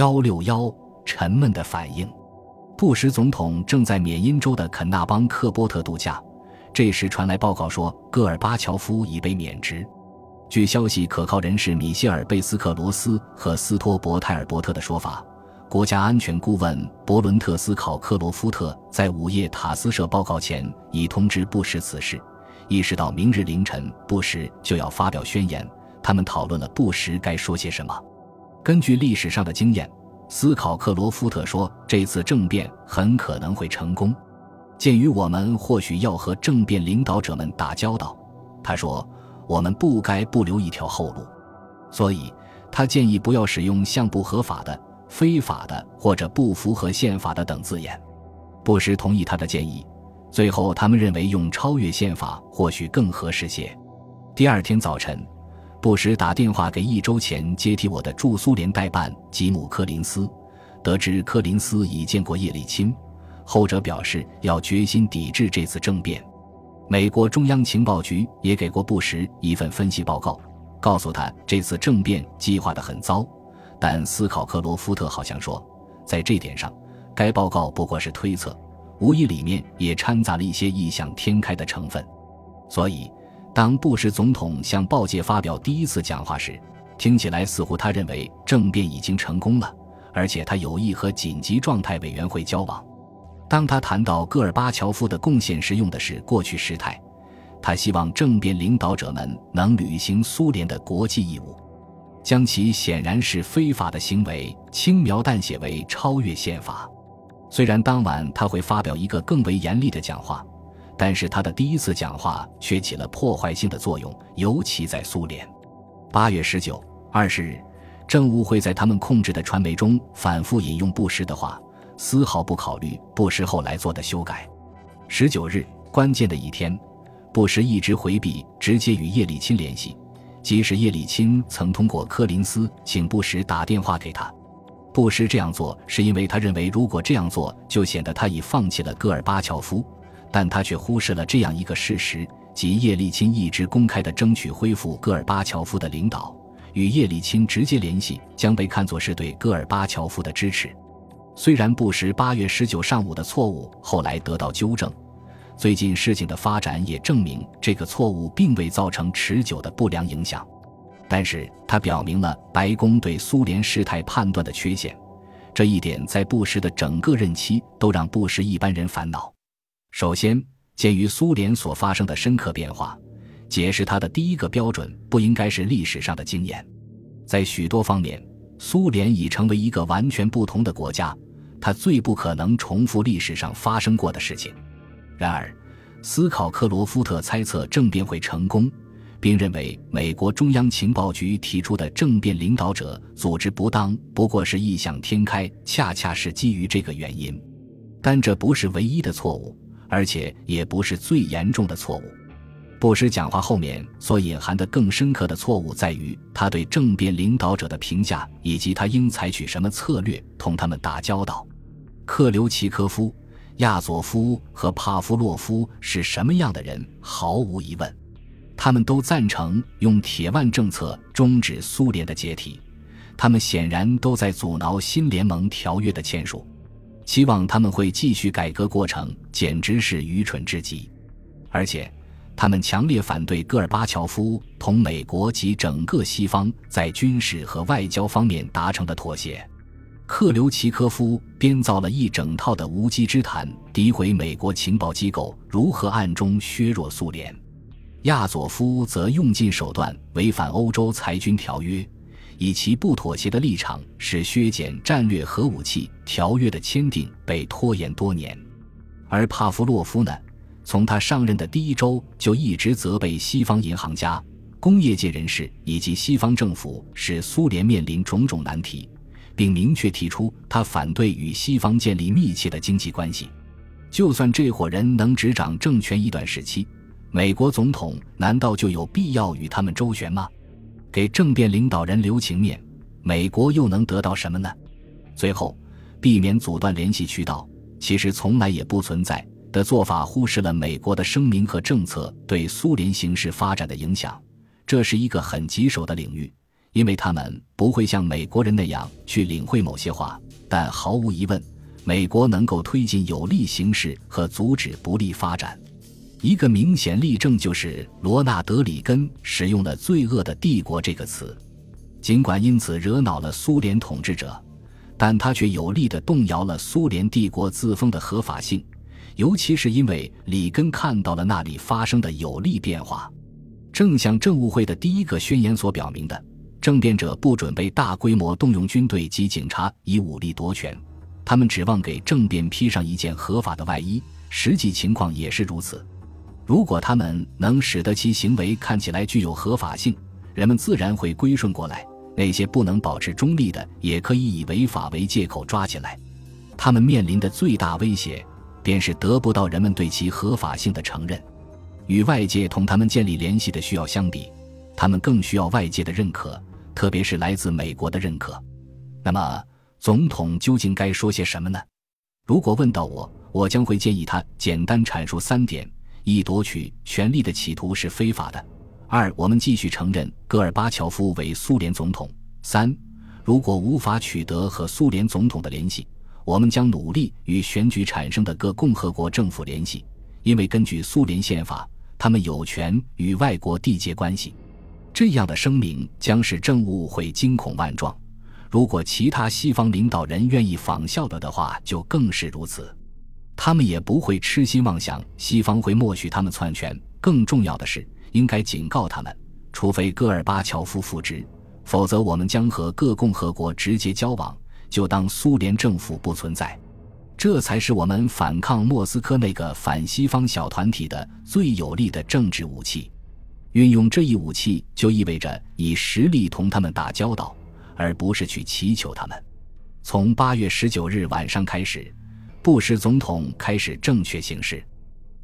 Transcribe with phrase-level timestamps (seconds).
[0.00, 0.74] 幺六幺，
[1.04, 2.10] 沉闷的反应。
[2.74, 6.18] 布什总统正在缅因州的肯纳邦克波特度假，
[6.72, 9.86] 这时传来报告说，戈尔巴乔夫已被免职。
[10.48, 15.22] 据消息可靠人士米歇尔·贝斯克罗斯和斯托伯泰尔伯特的说法，
[15.68, 22.18] 国家安全顾问伯伦特斯考克罗夫特在午夜塔斯社报告前已通知布什此事，
[22.68, 25.68] 意识到明日凌晨布什就要发表宣言。
[26.02, 27.94] 他们讨论了布什该说些什么。
[28.62, 29.90] 根据历史上的经验。
[30.32, 34.14] 斯考克罗夫特说：“这次政变很可能会成功。
[34.78, 38.16] 鉴于我们或许要和政变领导者们打交道，
[38.62, 39.04] 他说
[39.48, 41.26] 我们不该不留一条后路。
[41.90, 42.32] 所以，
[42.70, 48.00] 他建议不要使用像不合法的、非法的或者不符合宪法的等字眼。”
[48.64, 49.84] 布什同意他的建议。
[50.30, 53.76] 最后，他们认为用超越宪法或许更合适些。
[54.36, 55.26] 第二天早晨。
[55.80, 60.28] 布什打电话给一周前接替我的驻苏联代办吉姆·柯林斯，
[60.82, 62.94] 得知柯林斯已见过叶利钦，
[63.46, 66.22] 后者表示要决心抵制这次政变。
[66.86, 70.38] 美国中央情报局也给过布什一份分析报告，
[70.80, 73.26] 告诉他这次政变计划得很糟。
[73.80, 75.64] 但斯考克罗夫特好像说，
[76.04, 76.70] 在这点上，
[77.14, 78.54] 该报告不过是推测，
[78.98, 82.06] 无疑里面也掺杂了一些异想天开的成分。
[82.68, 83.10] 所以。
[83.52, 86.58] 当布什总统向报界发表第一次讲话时，
[86.96, 89.74] 听起来似乎他认为政变已经成功了，
[90.12, 92.84] 而且他有意和紧急状态委员会交往。
[93.48, 97.00] 当他谈到戈尔巴乔夫的贡献时，用的是过去时态。
[97.60, 101.56] 他希望政变领导者们能履行苏联的国际义务，
[102.22, 106.88] 将其显然是非法的行为轻描淡写为超越宪法。
[107.50, 110.46] 虽然当晚他会发表一个更为严厉的讲话。
[111.00, 115.48] 但是他的第一次讲话却起了破坏性的作用，尤其在苏联。
[116.12, 116.78] 八月十九、
[117.10, 117.58] 二十日，
[118.06, 121.58] 政务会在他们控制的传媒中反复引用布什的话，
[121.96, 124.46] 丝毫不考虑布什后来做的修改。
[125.08, 126.78] 十九日，关键的一天，
[127.32, 129.96] 布什一直回避直接与叶利钦联系，
[130.42, 134.30] 即使叶利钦曾通过柯林斯请布什打电话给他。
[134.92, 139.82] 布什这样做是因为他认为，如果这样做，就显得他已放弃了戈尔巴乔夫。
[140.32, 146.34] 但他却忽视了这样一个事实，即叶利钦一直公开的争取恢复戈尔巴乔夫的领导，
[146.72, 150.74] 与叶利钦直接联系将被看作是对戈尔巴乔夫的支持。
[151.34, 154.92] 虽然布什八月十九上午的错误后来得到纠正，
[155.56, 160.46] 最近事情的发展也证明这个错误并未造成持久的不良影响，
[161.08, 164.94] 但是他表明了白宫对苏联事态判断的缺陷，
[165.54, 169.32] 这一点在布什的整个任期都让布什一般人烦恼。
[169.90, 170.42] 首先，
[170.76, 172.96] 鉴于苏联所发生的深刻变化，
[173.48, 176.64] 解释它的第一个标准不应该是历史上的经验。
[177.26, 178.24] 在许多方面，
[178.58, 181.14] 苏联已成为一个完全不同的国家，
[181.60, 184.54] 它最不可能重复历史上发生过的事情。
[185.18, 185.54] 然而，
[186.02, 188.70] 斯考克罗夫特猜测政变会成功，
[189.18, 197.38] 并认为美国中央情报局提出的政变领导者组织不当不过是异想天开，恰恰是基于这个原因。
[198.00, 199.54] 但这不是唯一的错误。
[199.90, 202.04] 而且也不是最严重的错误。
[202.78, 211.46] 布什讲话后面所隐含的更深刻的错误在于他对政变领导者的评价，以及他应采取什么策略同他们打交道。
[212.06, 213.14] 克留奇科夫、
[213.58, 216.82] 亚佐夫和帕夫洛夫是什么样的人？
[217.00, 217.96] 毫无疑问，
[218.56, 222.58] 他们都赞成用铁腕政策终止苏联的解体。
[223.14, 226.46] 他们显然都在阻挠新联盟条约的签署。
[227.04, 230.88] 希望他们会继续改革过程，简直是愚蠢至极。
[231.50, 231.92] 而且，
[232.36, 239.44] 他们强烈反对戈尔巴乔夫同美国及整个西方在军事和外交方面达成的妥协。
[240.06, 247.34] 克留奇科夫编造了一整套的无稽之谈，诋毁美国情报机构如何暗中削弱苏联。
[248.04, 251.86] 亚佐夫则用尽手段违反欧洲裁军条约。
[252.40, 258.36] 以其不妥协的立场，使削减战略核武器条约的签订被拖延多年。
[259.10, 260.10] 而帕夫洛夫呢，
[260.64, 264.24] 从他上任的第一周就一直责备西方银行家、
[264.58, 268.88] 工业界人士以及西方政府使苏联面临种种难题，
[269.36, 273.28] 并明确提出他反对与西方建立密切的经济关系。
[273.90, 276.66] 就算这伙人能执掌政权一段时期，
[277.10, 280.26] 美国总统难道就有必要与他们周旋吗？
[280.92, 282.62] 给政变领导人留情面，
[283.02, 284.50] 美国又能得到什么呢？
[285.14, 285.56] 最后，
[286.00, 287.48] 避免阻断联系渠道，
[287.78, 294.20] 其实从来也不存在的做法，忽视了美国的声明和政策对苏联形势发展的影响。
[294.66, 296.32] 这是一个很棘手的领域，
[296.72, 300.20] 因为他们不会像美国人那样去领会某些话。
[300.48, 301.40] 但毫无疑问，
[301.84, 305.56] 美国能够推进有利形势和阻止不利发展。
[306.22, 311.34] 一个明显例证就是罗纳德·里根使用了“罪恶的帝国”这个词，
[312.02, 314.38] 尽管因此惹恼了苏联统治者，
[314.98, 318.62] 但他却有力地动摇了苏联帝国自封的合法性，
[319.16, 323.10] 尤其是因为里根看到了那里发生的有利变化。
[323.72, 326.22] 正像政务会的第一个宣言所表明的，
[326.60, 330.76] 政变者不准备大规模动用军队及警察以武力夺权，
[331.24, 335.82] 他们指望给政变披上一件合法的外衣，实际情况也是如此。
[336.46, 339.96] 如果他们能使得其行为看起来具有合法性，
[340.34, 341.86] 人们自然会归顺过来。
[342.16, 345.98] 那些不能保持中立的，也可以以违法为借口抓起来。
[346.56, 348.24] 他们面临的最大威胁，
[348.62, 351.22] 便是得不到人们对其合法性的承认。
[351.86, 354.30] 与外界同他们建立联系的需要相比，
[354.76, 356.38] 他们更需要外界的认可，
[356.74, 358.38] 特别是来自美国的认可。
[359.02, 359.42] 那么，
[359.78, 361.58] 总统究竟该说些什么呢？
[362.26, 365.66] 如果问到我，我将会建议他简单阐述三点。
[366.14, 368.44] 一夺取权力的企图是非法的。
[368.88, 372.10] 二，我们继续承认戈尔巴乔夫为苏联总统。
[372.42, 372.76] 三，
[373.24, 375.86] 如果无法取得和苏联总统的联系，
[376.24, 379.84] 我们将努力与选举产生的各共和国政府联系，
[380.22, 384.34] 因为根据苏联宪法，他们有权与外国缔结关系。
[384.92, 387.96] 这样的声明将使政务会惊恐万状。
[388.50, 392.76] 如果其他西方领导人愿意仿效的的话，就更是如此。
[393.42, 396.78] 他们也不会痴心妄想西方会默许他们篡权。
[397.00, 399.16] 更重要的是，应该警告他们：
[399.50, 401.26] 除非戈尔巴乔夫复职，
[401.64, 404.36] 否则我们将和各共和国直接交往，
[404.68, 406.54] 就当苏联政府不存在。
[407.16, 412.90] 这才是我们反抗莫斯科那个反西方小团体的最有力的政治武器。
[413.52, 417.34] 运用这一武器，就意味着以实力同他们打交道，
[417.74, 419.24] 而不是去祈求他们。
[419.82, 421.90] 从八月十九日晚上开始。
[422.42, 424.64] 布什总统开始正确行事，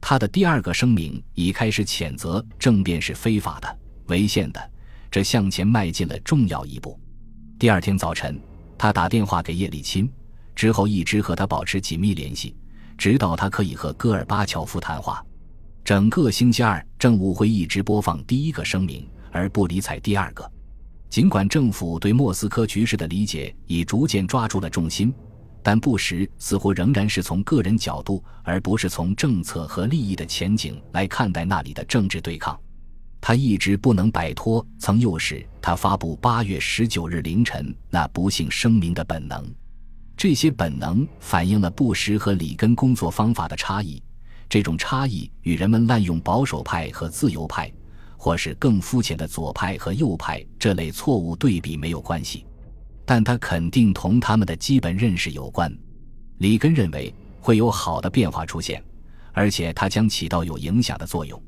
[0.03, 3.79] 他的第二个声明已开始谴责政变是非法的、
[4.09, 4.71] 违宪的，
[5.11, 6.99] 这向前迈进了重要一步。
[7.59, 8.39] 第二天早晨，
[8.77, 10.07] 他打电话给叶利钦，
[10.55, 12.55] 之后一直和他保持紧密联系，
[12.99, 15.25] 直到他可以和戈尔巴乔夫谈话。
[15.83, 20.51] 整个星期二，政务会一直播放第一个声明，而不理睬第二个。
[21.09, 25.15] 尽管政府对莫斯科局势的理解已逐渐抓住了重心。
[25.67, 32.57] 但布什似乎仍然是从个人角度，而不是从政策和利益的前景来看待那里的政治对抗。
[33.21, 39.45] 他一直不能摆脱曾诱使他发布八月十九日凌晨那不幸声明的本能。
[40.17, 44.01] 这些本能反映了布什和里根工作方法的差异。
[44.49, 47.73] 这种差异与人们滥用保守派和自由派，
[48.17, 52.47] 或是更肤浅的左派和右派这类错误对比没有关系。
[53.07, 55.75] 但他肯定同他们的基本认识有关。
[56.39, 58.83] 里根认为会有好的变化出现，
[59.33, 61.41] 而且它将起到有影响的作用，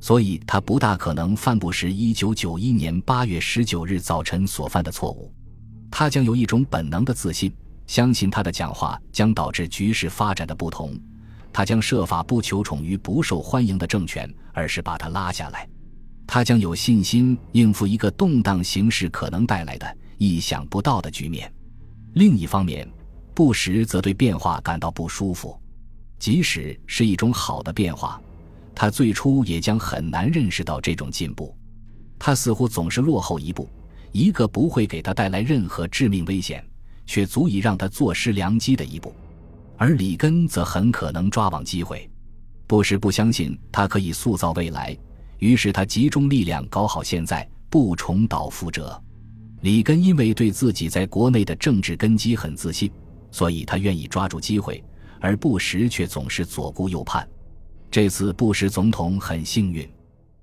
[0.00, 5.32] 所以他不大可能犯布什1991年8月19日早晨所犯的错误。
[5.90, 7.54] 他将有一种本能的自信，
[7.86, 10.98] 相信他的讲话将导致局势发展的不同。
[11.52, 15.68] 他将设法不求宠于不受欢迎的政权，而是把他拉下来。
[16.26, 19.96] 他将有信心应付一个动荡形势可能带来的。
[20.18, 21.52] 意想不到的局面。
[22.14, 22.88] 另一方面，
[23.34, 25.60] 布什则对变化感到不舒服，
[26.18, 28.20] 即使是一种好的变化，
[28.74, 31.56] 他最初也将很难认识到这种进步。
[32.18, 33.68] 他似乎总是落后一步，
[34.12, 36.64] 一个不会给他带来任何致命危险，
[37.04, 39.12] 却足以让他坐失良机的一步。
[39.76, 42.08] 而里根则很可能抓往机会。
[42.66, 44.96] 布什不相信他可以塑造未来，
[45.40, 49.02] 于是他集中力量搞好现在，不重蹈覆辙。
[49.64, 52.92] 里根因为对自己在国内的政治根基很自信，
[53.30, 54.84] 所以他愿意抓住机会，
[55.22, 57.26] 而布什却总是左顾右盼。
[57.90, 59.88] 这次布什总统很幸运，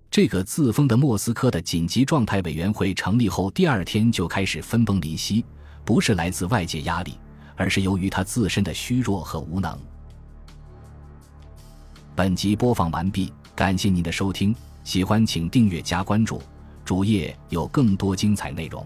[0.10, 5.46] 这个自封的莫斯科的紧急状态委员会成立后第二天就开始分崩离析，
[5.86, 7.14] 不是来自外界压力，
[7.56, 9.80] 而是由于他自身的虚弱和无能。
[12.16, 16.42] 本集播放完毕，感谢您的收听，喜欢请订阅加关注，
[16.84, 18.84] 主页有更多精彩内容。